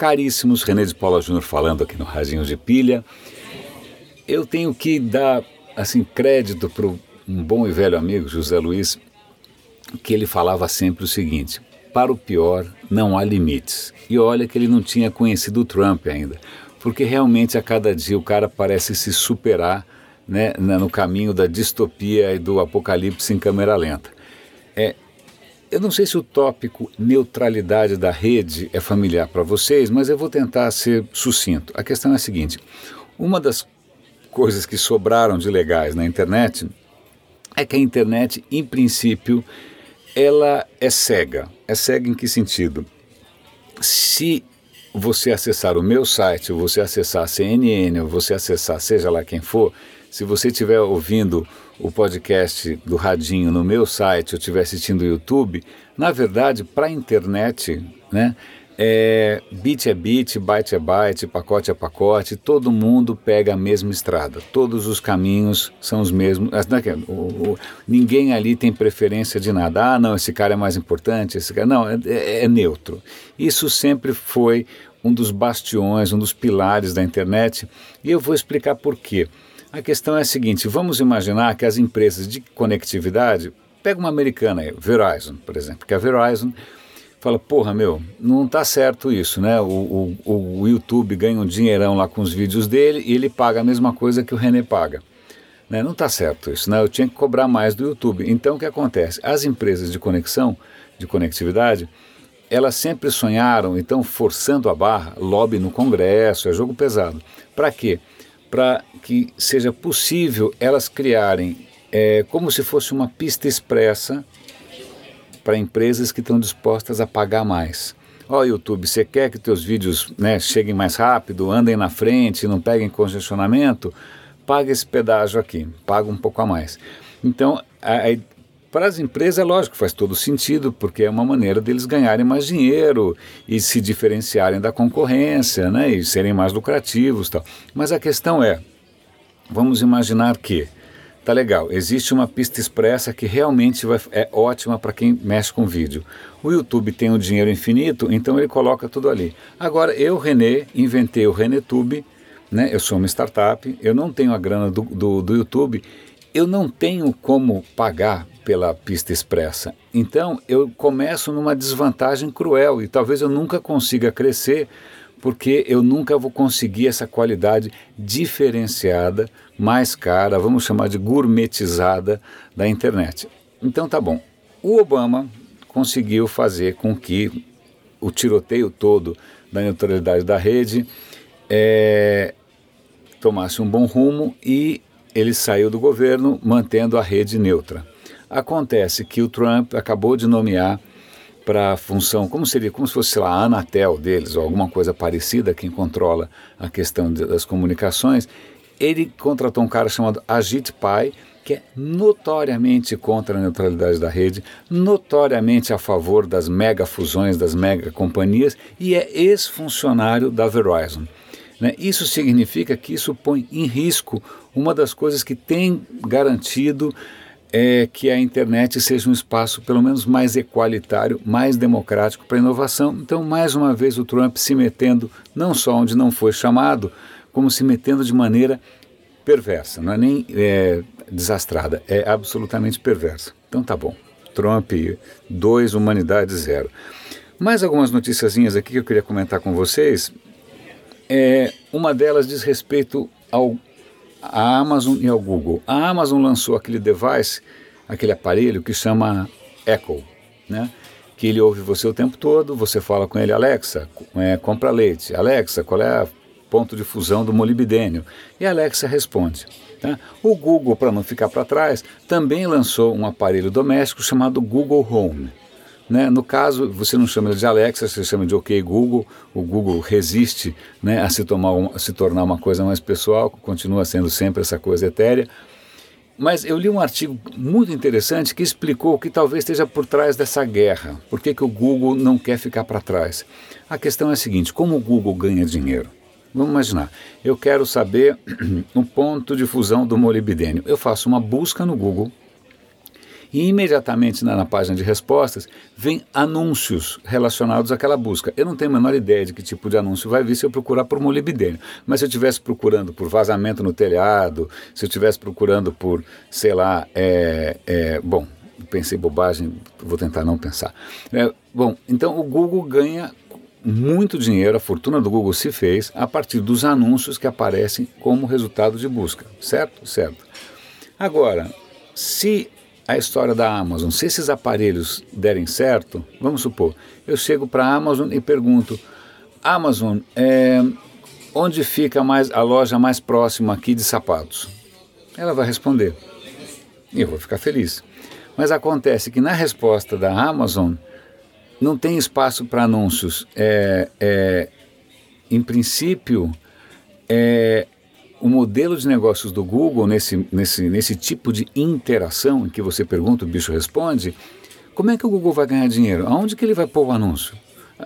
caríssimos, 0.00 0.62
René 0.62 0.86
de 0.86 0.94
Paula 0.94 1.20
Júnior 1.20 1.42
falando 1.42 1.84
aqui 1.84 1.94
no 1.94 2.06
Radinho 2.06 2.42
de 2.42 2.56
Pilha. 2.56 3.04
Eu 4.26 4.46
tenho 4.46 4.74
que 4.74 4.98
dar 4.98 5.44
assim 5.76 6.02
crédito 6.02 6.70
para 6.70 6.86
um 6.86 6.96
bom 7.44 7.68
e 7.68 7.70
velho 7.70 7.98
amigo, 7.98 8.26
José 8.26 8.58
Luiz, 8.58 8.98
que 10.02 10.14
ele 10.14 10.24
falava 10.24 10.66
sempre 10.68 11.04
o 11.04 11.06
seguinte: 11.06 11.60
para 11.92 12.10
o 12.10 12.16
pior 12.16 12.66
não 12.90 13.18
há 13.18 13.22
limites. 13.22 13.92
E 14.08 14.18
olha 14.18 14.48
que 14.48 14.56
ele 14.56 14.68
não 14.68 14.80
tinha 14.82 15.10
conhecido 15.10 15.60
o 15.60 15.64
Trump 15.66 16.06
ainda, 16.06 16.40
porque 16.78 17.04
realmente 17.04 17.58
a 17.58 17.62
cada 17.62 17.94
dia 17.94 18.16
o 18.16 18.22
cara 18.22 18.48
parece 18.48 18.94
se 18.94 19.12
superar 19.12 19.86
né, 20.26 20.54
no 20.58 20.88
caminho 20.88 21.34
da 21.34 21.46
distopia 21.46 22.32
e 22.32 22.38
do 22.38 22.58
apocalipse 22.58 23.34
em 23.34 23.38
câmera 23.38 23.76
lenta. 23.76 24.08
É, 24.74 24.94
eu 25.70 25.80
não 25.80 25.90
sei 25.90 26.04
se 26.04 26.18
o 26.18 26.22
tópico 26.22 26.90
neutralidade 26.98 27.96
da 27.96 28.10
rede 28.10 28.68
é 28.72 28.80
familiar 28.80 29.28
para 29.28 29.42
vocês, 29.42 29.88
mas 29.88 30.08
eu 30.08 30.18
vou 30.18 30.28
tentar 30.28 30.70
ser 30.72 31.04
sucinto. 31.12 31.72
A 31.76 31.82
questão 31.82 32.12
é 32.12 32.16
a 32.16 32.18
seguinte: 32.18 32.58
uma 33.18 33.40
das 33.40 33.66
coisas 34.30 34.66
que 34.66 34.76
sobraram 34.76 35.38
de 35.38 35.48
legais 35.48 35.94
na 35.94 36.04
internet 36.04 36.68
é 37.56 37.64
que 37.64 37.76
a 37.76 37.78
internet, 37.78 38.44
em 38.50 38.64
princípio, 38.64 39.44
ela 40.14 40.66
é 40.80 40.90
cega. 40.90 41.48
É 41.68 41.74
cega 41.74 42.08
em 42.08 42.14
que 42.14 42.26
sentido? 42.26 42.84
Se 43.80 44.44
você 44.92 45.30
acessar 45.30 45.78
o 45.78 45.82
meu 45.82 46.04
site, 46.04 46.52
ou 46.52 46.58
você 46.58 46.80
acessar 46.80 47.24
a 47.24 47.28
CNN, 47.28 48.00
ou 48.00 48.08
você 48.08 48.34
acessar 48.34 48.80
seja 48.80 49.10
lá 49.10 49.24
quem 49.24 49.40
for, 49.40 49.72
se 50.10 50.24
você 50.24 50.48
estiver 50.48 50.80
ouvindo 50.80 51.46
o 51.80 51.90
podcast 51.90 52.76
do 52.84 52.96
Radinho 52.96 53.50
no 53.50 53.64
meu 53.64 53.86
site 53.86 54.34
ou 54.34 54.38
estiver 54.38 54.60
assistindo 54.60 55.02
o 55.02 55.06
YouTube, 55.06 55.62
na 55.96 56.12
verdade, 56.12 56.64
para 56.64 56.86
a 56.86 56.90
internet, 56.90 57.84
né, 58.12 58.36
é, 58.82 59.42
bit 59.52 59.90
é 59.90 59.94
bit, 59.94 60.38
byte 60.38 60.74
é 60.74 60.78
byte, 60.78 61.26
pacote 61.26 61.70
é 61.70 61.74
pacote, 61.74 62.34
todo 62.34 62.72
mundo 62.72 63.14
pega 63.14 63.52
a 63.52 63.56
mesma 63.56 63.90
estrada, 63.90 64.40
todos 64.52 64.86
os 64.86 64.98
caminhos 64.98 65.70
são 65.82 66.00
os 66.00 66.10
mesmos. 66.10 66.50
É 66.50 66.94
o, 67.06 67.12
o, 67.12 67.58
ninguém 67.86 68.32
ali 68.32 68.56
tem 68.56 68.72
preferência 68.72 69.38
de 69.38 69.52
nada. 69.52 69.94
Ah, 69.94 69.98
não, 69.98 70.14
esse 70.14 70.32
cara 70.32 70.54
é 70.54 70.56
mais 70.56 70.78
importante, 70.78 71.36
esse 71.36 71.52
cara. 71.52 71.66
Não, 71.66 71.86
é, 71.86 71.98
é, 72.06 72.44
é 72.44 72.48
neutro. 72.48 73.02
Isso 73.38 73.68
sempre 73.68 74.14
foi 74.14 74.66
um 75.04 75.12
dos 75.12 75.30
bastiões, 75.30 76.14
um 76.14 76.18
dos 76.18 76.32
pilares 76.32 76.94
da 76.94 77.02
internet, 77.02 77.68
e 78.02 78.10
eu 78.10 78.18
vou 78.18 78.34
explicar 78.34 78.76
por 78.76 78.96
quê. 78.96 79.28
A 79.72 79.80
questão 79.80 80.16
é 80.16 80.22
a 80.22 80.24
seguinte: 80.24 80.66
vamos 80.66 81.00
imaginar 81.00 81.54
que 81.56 81.64
as 81.64 81.78
empresas 81.78 82.26
de 82.26 82.40
conectividade, 82.40 83.52
pega 83.82 84.00
uma 84.00 84.08
americana 84.08 84.62
aí, 84.62 84.74
Verizon, 84.76 85.36
por 85.46 85.56
exemplo, 85.56 85.86
que 85.86 85.94
a 85.94 85.98
Verizon 85.98 86.52
fala, 87.20 87.38
porra, 87.38 87.74
meu, 87.74 88.02
não 88.18 88.48
tá 88.48 88.64
certo 88.64 89.12
isso, 89.12 89.40
né? 89.40 89.60
O, 89.60 90.16
o, 90.24 90.60
o 90.62 90.68
YouTube 90.68 91.14
ganha 91.14 91.38
um 91.38 91.46
dinheirão 91.46 91.94
lá 91.94 92.08
com 92.08 92.22
os 92.22 92.32
vídeos 92.32 92.66
dele 92.66 93.02
e 93.06 93.14
ele 93.14 93.28
paga 93.28 93.60
a 93.60 93.64
mesma 93.64 93.92
coisa 93.92 94.24
que 94.24 94.34
o 94.34 94.36
René 94.36 94.62
paga. 94.62 95.02
Né? 95.68 95.82
Não 95.82 95.92
está 95.92 96.08
certo 96.08 96.50
isso, 96.50 96.68
né? 96.68 96.80
Eu 96.80 96.88
tinha 96.88 97.06
que 97.06 97.14
cobrar 97.14 97.46
mais 97.46 97.74
do 97.74 97.84
YouTube. 97.84 98.28
Então 98.28 98.56
o 98.56 98.58
que 98.58 98.64
acontece? 98.64 99.20
As 99.22 99.44
empresas 99.44 99.92
de 99.92 99.98
conexão, 99.98 100.56
de 100.98 101.06
conectividade, 101.06 101.88
elas 102.50 102.74
sempre 102.74 103.10
sonharam, 103.10 103.78
então 103.78 104.02
forçando 104.02 104.68
a 104.68 104.74
barra, 104.74 105.12
lobby 105.16 105.60
no 105.60 105.70
Congresso, 105.70 106.48
é 106.48 106.52
jogo 106.52 106.74
pesado. 106.74 107.22
Para 107.54 107.70
quê? 107.70 108.00
Para 108.50 108.82
que 109.02 109.32
seja 109.38 109.72
possível 109.72 110.52
elas 110.58 110.88
criarem 110.88 111.66
é, 111.92 112.24
como 112.28 112.50
se 112.50 112.62
fosse 112.62 112.92
uma 112.92 113.08
pista 113.08 113.48
expressa 113.48 114.24
para 115.42 115.56
empresas 115.56 116.12
que 116.12 116.20
estão 116.20 116.38
dispostas 116.38 117.00
a 117.00 117.06
pagar 117.06 117.44
mais. 117.44 117.94
Ó 118.28 118.38
oh, 118.38 118.44
YouTube, 118.44 118.86
você 118.86 119.04
quer 119.04 119.30
que 119.30 119.38
teus 119.38 119.64
vídeos 119.64 120.12
né, 120.16 120.38
cheguem 120.38 120.74
mais 120.74 120.94
rápido, 120.96 121.50
andem 121.50 121.76
na 121.76 121.90
frente, 121.90 122.46
não 122.46 122.60
peguem 122.60 122.88
congestionamento? 122.88 123.92
Paga 124.46 124.70
esse 124.70 124.86
pedágio 124.86 125.40
aqui, 125.40 125.66
paga 125.84 126.08
um 126.08 126.16
pouco 126.16 126.40
a 126.40 126.46
mais. 126.46 126.78
Então, 127.24 127.60
a, 127.82 128.08
a, 128.08 128.16
para 128.70 128.86
as 128.86 128.98
empresas, 128.98 129.38
é 129.38 129.44
lógico, 129.44 129.76
faz 129.76 129.92
todo 129.92 130.14
sentido, 130.14 130.72
porque 130.72 131.02
é 131.02 131.10
uma 131.10 131.24
maneira 131.24 131.60
deles 131.60 131.86
ganharem 131.86 132.24
mais 132.24 132.46
dinheiro 132.46 133.16
e 133.48 133.60
se 133.60 133.80
diferenciarem 133.80 134.60
da 134.60 134.70
concorrência, 134.70 135.70
né, 135.70 135.90
e 135.90 136.04
serem 136.04 136.32
mais 136.32 136.52
lucrativos, 136.52 137.28
tal. 137.28 137.44
Mas 137.74 137.90
a 137.90 137.98
questão 137.98 138.42
é, 138.42 138.60
vamos 139.50 139.82
imaginar 139.82 140.36
que 140.36 140.68
tá 141.24 141.32
legal, 141.32 141.70
existe 141.70 142.14
uma 142.14 142.26
pista 142.26 142.60
expressa 142.60 143.12
que 143.12 143.26
realmente 143.26 143.84
vai, 143.86 144.00
é 144.12 144.28
ótima 144.32 144.78
para 144.78 144.92
quem 144.92 145.18
mexe 145.20 145.52
com 145.52 145.66
vídeo. 145.66 146.04
O 146.42 146.50
YouTube 146.50 146.92
tem 146.92 147.10
um 147.10 147.18
dinheiro 147.18 147.50
infinito, 147.50 148.08
então 148.10 148.38
ele 148.38 148.48
coloca 148.48 148.88
tudo 148.88 149.10
ali. 149.10 149.34
Agora, 149.58 149.92
eu, 149.92 150.16
René, 150.16 150.66
inventei 150.74 151.26
o 151.26 151.32
RenéTube, 151.32 152.04
né? 152.50 152.68
Eu 152.72 152.80
sou 152.80 152.98
uma 152.98 153.06
startup, 153.06 153.78
eu 153.80 153.94
não 153.94 154.12
tenho 154.12 154.32
a 154.32 154.38
grana 154.38 154.70
do, 154.70 154.82
do, 154.82 155.22
do 155.22 155.36
YouTube, 155.36 155.82
eu 156.32 156.46
não 156.46 156.68
tenho 156.68 157.12
como 157.12 157.64
pagar 157.76 158.26
pela 158.44 158.74
pista 158.74 159.12
expressa. 159.12 159.74
Então 159.92 160.40
eu 160.48 160.70
começo 160.76 161.32
numa 161.32 161.54
desvantagem 161.54 162.30
cruel 162.30 162.82
e 162.82 162.88
talvez 162.88 163.20
eu 163.20 163.28
nunca 163.28 163.60
consiga 163.60 164.10
crescer 164.10 164.68
porque 165.20 165.64
eu 165.68 165.82
nunca 165.82 166.16
vou 166.16 166.30
conseguir 166.30 166.88
essa 166.88 167.06
qualidade 167.06 167.70
diferenciada, 167.98 169.28
mais 169.58 169.94
cara, 169.94 170.38
vamos 170.38 170.64
chamar 170.64 170.88
de 170.88 170.96
gourmetizada 170.96 172.20
da 172.56 172.66
internet. 172.66 173.28
Então 173.62 173.88
tá 173.88 174.00
bom. 174.00 174.22
O 174.62 174.78
Obama 174.78 175.28
conseguiu 175.68 176.26
fazer 176.26 176.74
com 176.74 176.96
que 176.96 177.44
o 178.00 178.10
tiroteio 178.10 178.70
todo 178.70 179.16
da 179.52 179.60
neutralidade 179.60 180.24
da 180.24 180.38
rede 180.38 180.86
é, 181.48 182.34
tomasse 183.20 183.60
um 183.60 183.68
bom 183.68 183.84
rumo 183.84 184.34
e 184.42 184.80
ele 185.14 185.34
saiu 185.34 185.70
do 185.70 185.78
governo 185.78 186.38
mantendo 186.42 186.98
a 186.98 187.02
rede 187.02 187.38
neutra. 187.38 187.86
Acontece 188.28 189.04
que 189.04 189.22
o 189.22 189.28
Trump 189.28 189.74
acabou 189.74 190.16
de 190.16 190.26
nomear 190.26 190.78
para 191.44 191.72
a 191.72 191.76
função, 191.76 192.28
como 192.28 192.46
seria, 192.46 192.70
como 192.70 192.86
se 192.86 192.94
fosse 192.94 193.18
lá, 193.18 193.30
a 193.30 193.44
Anatel 193.44 193.98
deles, 193.98 194.36
ou 194.36 194.42
alguma 194.42 194.68
coisa 194.68 194.94
parecida, 194.94 195.54
quem 195.54 195.70
controla 195.70 196.30
a 196.58 196.68
questão 196.68 197.12
de, 197.12 197.24
das 197.24 197.44
comunicações, 197.44 198.28
ele 198.78 199.12
contratou 199.18 199.64
um 199.64 199.68
cara 199.68 199.88
chamado 199.88 200.22
Ajit 200.28 200.72
Pai, 200.72 201.12
que 201.44 201.54
é 201.54 201.62
notoriamente 201.74 202.96
contra 202.96 203.36
a 203.36 203.40
neutralidade 203.40 203.98
da 203.98 204.08
rede, 204.08 204.44
notoriamente 204.70 205.72
a 205.72 205.78
favor 205.78 206.26
das 206.26 206.48
mega 206.48 206.86
fusões, 206.86 207.36
das 207.36 207.54
mega 207.54 207.90
companhias, 207.90 208.56
e 208.78 208.94
é 208.94 209.10
ex-funcionário 209.12 210.30
da 210.30 210.46
Verizon. 210.46 211.06
Né? 211.60 211.74
Isso 211.78 212.06
significa 212.06 212.76
que 212.76 212.94
isso 212.94 213.14
põe 213.14 213.46
em 213.52 213.66
risco 213.66 214.22
uma 214.54 214.74
das 214.74 214.94
coisas 214.94 215.22
que 215.22 215.34
tem 215.34 215.86
garantido 216.06 216.94
é 217.52 217.88
que 217.92 218.08
a 218.10 218.18
internet 218.18 218.80
seja 218.80 219.08
um 219.08 219.12
espaço 219.12 219.60
pelo 219.62 219.82
menos 219.82 220.06
mais 220.06 220.36
equalitário, 220.36 221.20
mais 221.24 221.56
democrático 221.56 222.24
para 222.24 222.38
inovação. 222.38 222.96
Então, 223.00 223.24
mais 223.24 223.54
uma 223.54 223.74
vez, 223.74 223.98
o 223.98 224.04
Trump 224.04 224.36
se 224.36 224.54
metendo 224.54 225.10
não 225.34 225.52
só 225.52 225.74
onde 225.74 225.96
não 225.96 226.10
foi 226.10 226.32
chamado, 226.32 226.92
como 227.32 227.50
se 227.50 227.64
metendo 227.64 228.04
de 228.04 228.12
maneira 228.12 228.60
perversa, 229.24 229.82
não 229.82 229.92
é 229.92 229.98
nem 229.98 230.26
é, 230.30 230.82
desastrada, 231.10 231.82
é 231.88 232.08
absolutamente 232.08 232.78
perversa. 232.78 233.32
Então 233.48 233.62
tá 233.62 233.76
bom. 233.76 233.94
Trump 234.34 234.72
2, 235.28 235.74
humanidade 235.74 236.34
0. 236.34 236.70
Mais 237.38 237.62
algumas 237.62 237.90
noticiazinhas 237.90 238.54
aqui 238.56 238.72
que 238.72 238.78
eu 238.78 238.84
queria 238.84 239.02
comentar 239.02 239.40
com 239.40 239.54
vocês. 239.54 240.12
É, 241.12 241.52
uma 241.72 241.92
delas 241.92 242.28
diz 242.28 242.44
respeito 242.44 243.10
ao 243.32 243.58
a 244.22 244.58
Amazon 244.58 244.96
e 245.00 245.08
ao 245.08 245.18
Google. 245.18 245.60
A 245.66 245.88
Amazon 245.88 246.22
lançou 246.22 246.54
aquele 246.54 246.78
device, 246.78 247.40
aquele 247.88 248.12
aparelho 248.12 248.62
que 248.62 248.72
chama 248.72 249.28
Echo, 249.66 250.04
né? 250.48 250.70
que 251.16 251.26
ele 251.26 251.40
ouve 251.40 251.60
você 251.60 251.86
o 251.86 251.92
tempo 251.92 252.16
todo, 252.16 252.54
você 252.54 252.80
fala 252.80 253.08
com 253.08 253.18
ele, 253.18 253.32
Alexa, 253.32 253.88
é, 254.14 254.36
compra 254.36 254.70
leite, 254.70 255.14
Alexa, 255.14 255.62
qual 255.62 255.82
é 255.82 256.04
o 256.04 256.08
ponto 256.48 256.74
de 256.74 256.84
fusão 256.84 257.24
do 257.24 257.32
molibdênio? 257.32 258.06
E 258.38 258.46
a 258.46 258.50
Alexa 258.50 258.86
responde. 258.86 259.46
Tá? 259.80 259.98
O 260.22 260.34
Google, 260.36 260.76
para 260.76 260.92
não 260.92 261.02
ficar 261.02 261.28
para 261.28 261.44
trás, 261.44 261.84
também 262.06 262.46
lançou 262.46 262.94
um 262.94 263.04
aparelho 263.04 263.50
doméstico 263.50 264.02
chamado 264.02 264.40
Google 264.40 264.86
Home. 264.88 265.30
Né? 265.90 266.08
No 266.08 266.22
caso, 266.22 266.70
você 266.70 266.96
não 266.96 267.06
chama 267.06 267.34
de 267.34 267.44
Alexa, 267.44 267.88
você 267.88 268.04
chama 268.04 268.24
de 268.24 268.32
OK 268.32 268.62
Google. 268.62 269.04
O 269.34 269.42
Google 269.42 269.80
resiste 269.80 270.54
né, 270.80 271.02
a, 271.02 271.10
se 271.10 271.24
tomar, 271.24 271.50
a 271.74 271.78
se 271.80 271.92
tornar 271.92 272.22
uma 272.22 272.38
coisa 272.38 272.64
mais 272.64 272.78
pessoal, 272.78 273.28
continua 273.28 273.84
sendo 273.84 274.08
sempre 274.08 274.40
essa 274.40 274.56
coisa 274.56 274.86
etérea. 274.86 275.26
Mas 276.16 276.44
eu 276.44 276.56
li 276.56 276.68
um 276.68 276.78
artigo 276.78 277.18
muito 277.36 277.72
interessante 277.72 278.34
que 278.34 278.42
explicou 278.42 278.94
o 278.94 278.98
que 279.00 279.10
talvez 279.10 279.42
esteja 279.42 279.66
por 279.66 279.84
trás 279.84 280.14
dessa 280.14 280.44
guerra. 280.44 281.00
Por 281.10 281.18
que, 281.18 281.34
que 281.34 281.42
o 281.42 281.48
Google 281.48 281.96
não 281.96 282.16
quer 282.16 282.38
ficar 282.38 282.62
para 282.62 282.80
trás? 282.80 283.24
A 283.68 283.76
questão 283.76 284.10
é 284.10 284.12
a 284.12 284.16
seguinte: 284.16 284.52
como 284.52 284.76
o 284.76 284.80
Google 284.80 285.14
ganha 285.14 285.44
dinheiro? 285.44 285.88
Vamos 286.32 286.50
imaginar, 286.50 286.92
eu 287.24 287.36
quero 287.36 287.66
saber 287.66 288.16
o 288.72 288.84
ponto 288.86 289.34
de 289.34 289.44
fusão 289.46 289.84
do 289.84 289.98
molibdênio. 289.98 290.62
Eu 290.66 290.76
faço 290.76 291.08
uma 291.08 291.18
busca 291.18 291.66
no 291.66 291.74
Google 291.74 292.12
E 293.32 293.46
imediatamente 293.46 294.24
na, 294.24 294.34
na, 294.34 294.44
página 294.44 294.76
de 294.76 294.82
respostas 294.82 295.46
vem 295.76 296.02
anúncios 296.12 296.98
relacionados 297.04 297.70
àquela 297.70 297.96
busca. 297.96 298.32
Eu 298.36 298.44
não 298.44 298.56
tenho 298.56 298.70
a 298.70 298.74
menor 298.74 298.94
ideia 298.94 299.24
de 299.24 299.32
que 299.32 299.42
tipo 299.42 299.70
de 299.70 299.76
anúncio 299.76 300.10
vai 300.10 300.24
vir 300.24 300.34
se 300.34 300.44
eu 300.44 300.50
procurar 300.50 300.84
por 300.84 300.98
molibdênio. 300.98 301.60
Mas 301.86 302.00
se 302.00 302.06
eu 302.06 302.08
estivesse 302.08 302.40
procurando 302.40 302.92
por 302.92 303.08
vazamento 303.08 303.62
no 303.62 303.72
telhado, 303.72 304.48
se 304.74 304.84
eu 304.84 304.88
estivesse 304.88 305.18
procurando 305.18 305.72
por, 305.72 306.04
sei 306.30 306.54
lá, 306.54 306.86
é, 306.94 307.58
é, 307.66 308.00
bom, 308.00 308.26
pensei 308.68 308.98
bobagem, 308.98 309.52
vou 309.78 309.96
tentar 309.96 310.24
não 310.24 310.36
pensar. 310.36 310.74
É, 311.12 311.32
bom, 311.54 311.76
então 311.88 312.18
o 312.18 312.22
Google 312.22 312.62
ganha 312.62 313.12
muito 313.64 314.18
dinheiro, 314.18 314.56
a 314.56 314.60
fortuna 314.60 315.00
do 315.00 315.10
Google 315.10 315.32
se 315.32 315.52
fez 315.52 315.92
a 315.94 316.06
partir 316.06 316.40
dos 316.40 316.64
anúncios 316.64 317.18
que 317.18 317.26
aparecem 317.26 317.86
como 318.00 318.26
resultado 318.26 318.78
de 318.78 318.88
busca, 318.88 319.26
certo? 319.40 319.86
Certo. 319.86 320.24
Agora, 320.98 321.52
se 321.94 322.50
a 322.90 322.98
história 322.98 323.34
da 323.34 323.56
Amazon, 323.56 323.90
se 323.90 324.06
esses 324.06 324.28
aparelhos 324.28 325.04
derem 325.12 325.46
certo, 325.46 326.04
vamos 326.20 326.42
supor, 326.42 326.74
eu 327.06 327.16
chego 327.16 327.46
para 327.46 327.64
a 327.64 327.74
Amazon 327.74 328.12
e 328.12 328.20
pergunto, 328.20 328.78
Amazon, 329.42 329.98
é, 330.16 330.60
onde 331.34 331.62
fica 331.62 332.02
mais 332.02 332.30
a 332.30 332.42
loja 332.42 332.78
mais 332.78 332.98
próxima 332.98 333.54
aqui 333.54 333.74
de 333.74 333.84
sapatos? 333.84 334.48
Ela 335.16 335.32
vai 335.32 335.46
responder. 335.46 335.94
E 336.92 337.00
eu 337.00 337.06
vou 337.06 337.18
ficar 337.18 337.38
feliz. 337.38 337.82
Mas 338.36 338.50
acontece 338.50 339.10
que 339.10 339.20
na 339.20 339.32
resposta 339.32 339.96
da 339.96 340.12
Amazon, 340.12 340.74
não 341.60 341.78
tem 341.78 341.96
espaço 341.96 342.44
para 342.44 342.64
anúncios. 342.64 343.26
É, 343.36 343.88
é, 344.00 344.48
em 345.30 345.42
princípio, 345.42 346.32
é, 347.08 347.68
o 348.20 348.28
modelo 348.28 348.76
de 348.76 348.86
negócios 348.86 349.32
do 349.32 349.42
Google, 349.42 349.86
nesse, 349.86 350.26
nesse, 350.30 350.68
nesse 350.68 350.94
tipo 350.94 351.32
de 351.32 351.46
interação 351.56 352.46
em 352.46 352.50
que 352.50 352.60
você 352.60 352.84
pergunta, 352.84 353.24
o 353.24 353.28
bicho 353.28 353.52
responde, 353.52 354.14
como 354.74 354.90
é 354.90 354.96
que 354.96 355.06
o 355.06 355.10
Google 355.10 355.32
vai 355.32 355.46
ganhar 355.46 355.68
dinheiro? 355.68 356.06
Aonde 356.06 356.36
que 356.36 356.44
ele 356.44 356.54
vai 356.54 356.66
pôr 356.66 356.86
o 356.86 356.92
anúncio? 356.92 357.34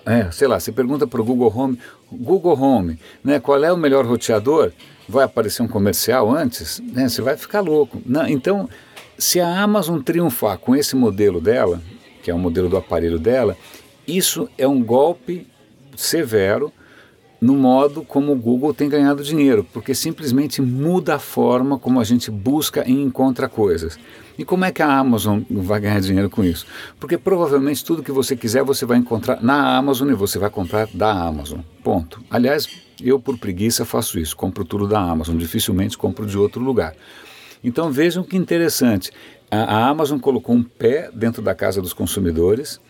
É, 0.04 0.30
sei 0.32 0.48
lá, 0.48 0.58
você 0.58 0.72
pergunta 0.72 1.06
para 1.06 1.20
o 1.20 1.24
Google 1.24 1.52
Home, 1.54 1.78
Google 2.10 2.60
Home, 2.60 2.98
né, 3.22 3.38
qual 3.38 3.62
é 3.62 3.72
o 3.72 3.76
melhor 3.76 4.04
roteador? 4.04 4.72
Vai 5.08 5.24
aparecer 5.24 5.62
um 5.62 5.68
comercial 5.68 6.34
antes? 6.34 6.80
Né, 6.80 7.08
você 7.08 7.22
vai 7.22 7.36
ficar 7.36 7.60
louco. 7.60 8.02
Não, 8.04 8.26
então, 8.26 8.68
se 9.16 9.40
a 9.40 9.62
Amazon 9.62 10.00
triunfar 10.00 10.58
com 10.58 10.74
esse 10.74 10.96
modelo 10.96 11.40
dela, 11.40 11.80
que 12.22 12.30
é 12.30 12.34
o 12.34 12.38
modelo 12.38 12.68
do 12.68 12.76
aparelho 12.76 13.18
dela, 13.18 13.56
isso 14.06 14.48
é 14.58 14.66
um 14.66 14.82
golpe 14.82 15.46
severo 15.96 16.72
no 17.44 17.54
modo 17.54 18.02
como 18.02 18.32
o 18.32 18.36
Google 18.36 18.72
tem 18.72 18.88
ganhado 18.88 19.22
dinheiro, 19.22 19.66
porque 19.70 19.94
simplesmente 19.94 20.62
muda 20.62 21.16
a 21.16 21.18
forma 21.18 21.78
como 21.78 22.00
a 22.00 22.04
gente 22.04 22.30
busca 22.30 22.88
e 22.88 22.92
encontra 22.92 23.50
coisas. 23.50 23.98
E 24.38 24.46
como 24.46 24.64
é 24.64 24.72
que 24.72 24.82
a 24.82 24.90
Amazon 24.90 25.42
vai 25.50 25.78
ganhar 25.78 26.00
dinheiro 26.00 26.30
com 26.30 26.42
isso? 26.42 26.66
Porque 26.98 27.18
provavelmente 27.18 27.84
tudo 27.84 28.02
que 28.02 28.10
você 28.10 28.34
quiser 28.34 28.64
você 28.64 28.86
vai 28.86 28.96
encontrar 28.96 29.42
na 29.42 29.76
Amazon 29.76 30.08
e 30.08 30.14
você 30.14 30.38
vai 30.38 30.48
comprar 30.48 30.88
da 30.94 31.12
Amazon. 31.12 31.60
Ponto. 31.82 32.18
Aliás, 32.30 32.66
eu 32.98 33.20
por 33.20 33.36
preguiça 33.36 33.84
faço 33.84 34.18
isso, 34.18 34.34
compro 34.34 34.64
tudo 34.64 34.88
da 34.88 34.98
Amazon, 34.98 35.36
dificilmente 35.36 35.98
compro 35.98 36.24
de 36.24 36.38
outro 36.38 36.62
lugar. 36.62 36.94
Então 37.62 37.92
vejam 37.92 38.24
que 38.24 38.38
interessante. 38.38 39.10
A, 39.50 39.86
Amazon 39.86 40.18
colocou 40.18 40.56
um 40.56 40.62
pé 40.62 41.10
dentro 41.12 41.42
da 41.42 41.54
casa 41.54 41.82
dos 41.82 41.92
consumidores. 41.92 42.80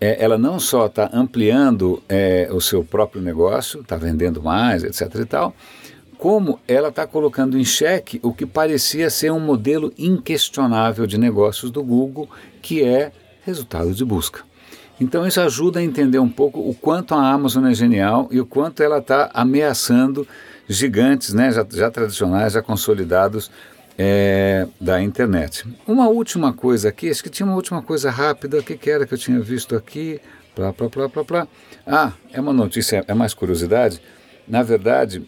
É, 0.00 0.22
ela 0.22 0.38
não 0.38 0.58
só 0.58 0.86
está 0.86 1.10
ampliando 1.12 2.02
é, 2.08 2.48
o 2.50 2.60
seu 2.60 2.82
próprio 2.82 3.20
negócio, 3.20 3.80
está 3.80 3.96
vendendo 3.96 4.42
mais, 4.42 4.82
etc. 4.82 5.14
e 5.16 5.24
tal, 5.26 5.54
como 6.16 6.58
ela 6.66 6.88
está 6.88 7.06
colocando 7.06 7.58
em 7.58 7.64
xeque 7.64 8.20
o 8.22 8.32
que 8.32 8.46
parecia 8.46 9.10
ser 9.10 9.30
um 9.32 9.40
modelo 9.40 9.92
inquestionável 9.98 11.06
de 11.06 11.18
negócios 11.18 11.70
do 11.70 11.82
Google, 11.82 12.28
que 12.60 12.82
é 12.82 13.12
resultado 13.42 13.92
de 13.94 14.04
busca. 14.04 14.42
Então 15.00 15.26
isso 15.26 15.40
ajuda 15.40 15.80
a 15.80 15.82
entender 15.82 16.18
um 16.18 16.28
pouco 16.28 16.60
o 16.60 16.74
quanto 16.74 17.14
a 17.14 17.30
Amazon 17.30 17.66
é 17.66 17.74
genial 17.74 18.28
e 18.30 18.38
o 18.38 18.44
quanto 18.44 18.82
ela 18.82 18.98
está 18.98 19.30
ameaçando 19.32 20.28
gigantes, 20.68 21.32
né, 21.32 21.50
já, 21.50 21.66
já 21.70 21.90
tradicionais, 21.90 22.52
já 22.52 22.62
consolidados 22.62 23.50
é, 24.02 24.66
da 24.80 25.02
internet. 25.02 25.62
Uma 25.86 26.08
última 26.08 26.54
coisa 26.54 26.88
aqui, 26.88 27.10
acho 27.10 27.22
que 27.22 27.28
tinha 27.28 27.46
uma 27.46 27.54
última 27.54 27.82
coisa 27.82 28.10
rápida, 28.10 28.58
o 28.58 28.62
que, 28.62 28.74
que 28.74 28.90
era 28.90 29.06
que 29.06 29.12
eu 29.12 29.18
tinha 29.18 29.38
visto 29.40 29.76
aqui? 29.76 30.18
Plá, 30.54 30.72
plá, 30.72 30.88
plá, 30.88 31.06
plá, 31.06 31.22
plá. 31.22 31.48
Ah, 31.86 32.12
é 32.32 32.40
uma 32.40 32.54
notícia, 32.54 33.04
é 33.06 33.12
mais 33.12 33.34
curiosidade. 33.34 34.00
Na 34.48 34.62
verdade, 34.62 35.22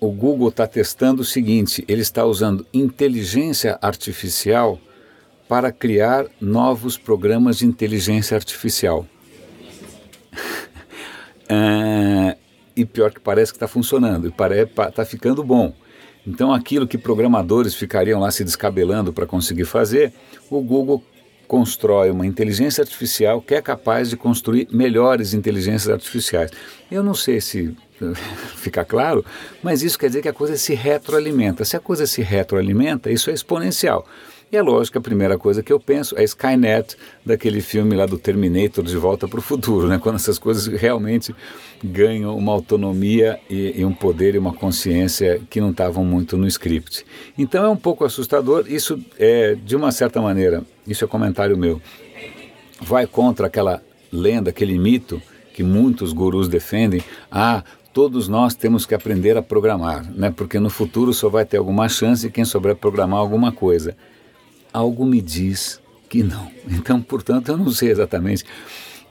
o 0.00 0.10
Google 0.10 0.48
está 0.48 0.66
testando 0.66 1.20
o 1.20 1.24
seguinte: 1.26 1.84
ele 1.86 2.00
está 2.00 2.24
usando 2.24 2.66
inteligência 2.72 3.78
artificial 3.82 4.80
para 5.46 5.70
criar 5.70 6.24
novos 6.40 6.96
programas 6.96 7.58
de 7.58 7.66
inteligência 7.66 8.34
artificial. 8.34 9.06
ah, 11.50 12.34
e 12.74 12.86
pior 12.86 13.12
que 13.12 13.20
parece 13.20 13.52
que 13.52 13.56
está 13.56 13.68
funcionando, 13.68 14.32
está 14.88 15.04
ficando 15.04 15.44
bom. 15.44 15.83
Então, 16.26 16.52
aquilo 16.52 16.86
que 16.86 16.96
programadores 16.96 17.74
ficariam 17.74 18.20
lá 18.20 18.30
se 18.30 18.44
descabelando 18.44 19.12
para 19.12 19.26
conseguir 19.26 19.64
fazer, 19.64 20.12
o 20.50 20.60
Google 20.60 21.02
constrói 21.46 22.10
uma 22.10 22.26
inteligência 22.26 22.82
artificial 22.82 23.40
que 23.40 23.54
é 23.54 23.60
capaz 23.60 24.08
de 24.08 24.16
construir 24.16 24.66
melhores 24.72 25.34
inteligências 25.34 25.88
artificiais. 25.88 26.50
Eu 26.90 27.02
não 27.02 27.14
sei 27.14 27.40
se 27.40 27.76
fica 28.56 28.84
claro, 28.84 29.24
mas 29.62 29.82
isso 29.82 29.98
quer 29.98 30.08
dizer 30.08 30.22
que 30.22 30.28
a 30.28 30.32
coisa 30.32 30.56
se 30.56 30.74
retroalimenta. 30.74 31.64
Se 31.64 31.76
a 31.76 31.80
coisa 31.80 32.06
se 32.06 32.22
retroalimenta, 32.22 33.10
isso 33.10 33.30
é 33.30 33.32
exponencial. 33.32 34.06
E 34.52 34.56
é 34.56 34.62
lógico 34.62 34.92
que 34.92 34.98
a 34.98 35.00
primeira 35.00 35.36
coisa 35.36 35.64
que 35.64 35.72
eu 35.72 35.80
penso 35.80 36.16
é 36.16 36.22
Skynet, 36.22 36.96
daquele 37.26 37.60
filme 37.60 37.96
lá 37.96 38.06
do 38.06 38.16
Terminator 38.16 38.84
de 38.84 38.96
Volta 38.96 39.26
para 39.26 39.40
o 39.40 39.42
Futuro, 39.42 39.88
né? 39.88 39.98
quando 39.98 40.14
essas 40.14 40.38
coisas 40.38 40.66
realmente 40.66 41.34
ganham 41.82 42.36
uma 42.36 42.52
autonomia 42.52 43.40
e, 43.50 43.80
e 43.80 43.84
um 43.84 43.92
poder 43.92 44.36
e 44.36 44.38
uma 44.38 44.52
consciência 44.52 45.40
que 45.50 45.60
não 45.60 45.70
estavam 45.70 46.04
muito 46.04 46.36
no 46.36 46.46
script. 46.46 47.04
Então 47.36 47.64
é 47.64 47.68
um 47.68 47.76
pouco 47.76 48.04
assustador, 48.04 48.66
isso 48.68 49.02
é, 49.18 49.56
de 49.56 49.74
uma 49.74 49.90
certa 49.90 50.20
maneira, 50.20 50.62
isso 50.86 51.04
é 51.04 51.08
comentário 51.08 51.56
meu, 51.56 51.82
vai 52.80 53.08
contra 53.08 53.48
aquela 53.48 53.82
lenda, 54.12 54.50
aquele 54.50 54.78
mito 54.78 55.20
que 55.52 55.64
muitos 55.64 56.12
gurus 56.12 56.48
defendem, 56.48 57.02
ah, 57.28 57.64
todos 57.94 58.28
nós 58.28 58.54
temos 58.54 58.84
que 58.84 58.94
aprender 58.94 59.38
a 59.38 59.42
programar, 59.42 60.04
né? 60.12 60.30
porque 60.30 60.58
no 60.58 60.68
futuro 60.68 61.14
só 61.14 61.30
vai 61.30 61.46
ter 61.46 61.56
alguma 61.56 61.88
chance 61.88 62.28
quem 62.28 62.44
souber 62.44 62.76
programar 62.76 63.20
alguma 63.20 63.50
coisa 63.50 63.96
algo 64.74 65.06
me 65.06 65.22
diz 65.22 65.80
que 66.08 66.24
não. 66.24 66.50
Então, 66.68 67.00
portanto, 67.00 67.50
eu 67.50 67.56
não 67.56 67.70
sei 67.70 67.90
exatamente 67.90 68.44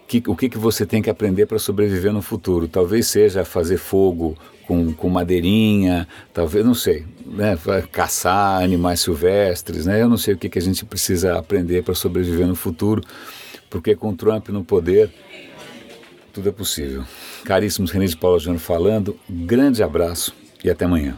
que, 0.05 0.21
o 0.27 0.35
que, 0.35 0.49
que 0.49 0.57
você 0.57 0.85
tem 0.85 1.01
que 1.01 1.09
aprender 1.09 1.45
para 1.45 1.57
sobreviver 1.57 2.11
no 2.11 2.21
futuro. 2.21 2.67
Talvez 2.67 3.07
seja 3.07 3.45
fazer 3.45 3.77
fogo 3.77 4.37
com, 4.67 4.91
com 4.91 5.09
madeirinha, 5.09 6.07
talvez, 6.33 6.65
não 6.65 6.75
sei, 6.75 7.05
né, 7.25 7.57
caçar 7.91 8.61
animais 8.61 8.99
silvestres, 8.99 9.85
né? 9.85 10.01
Eu 10.01 10.09
não 10.09 10.17
sei 10.17 10.33
o 10.33 10.37
que, 10.37 10.49
que 10.49 10.59
a 10.59 10.61
gente 10.61 10.83
precisa 10.83 11.37
aprender 11.37 11.83
para 11.83 11.95
sobreviver 11.95 12.47
no 12.47 12.55
futuro, 12.55 13.01
porque 13.69 13.95
com 13.95 14.13
Trump 14.15 14.49
no 14.49 14.63
poder, 14.63 15.09
tudo 16.33 16.49
é 16.49 16.51
possível. 16.51 17.05
Caríssimos 17.45 17.91
René 17.91 18.07
de 18.07 18.17
Paulo 18.17 18.39
Júnior 18.39 18.59
falando, 18.59 19.17
grande 19.29 19.83
abraço 19.83 20.33
e 20.63 20.69
até 20.69 20.85
amanhã. 20.85 21.15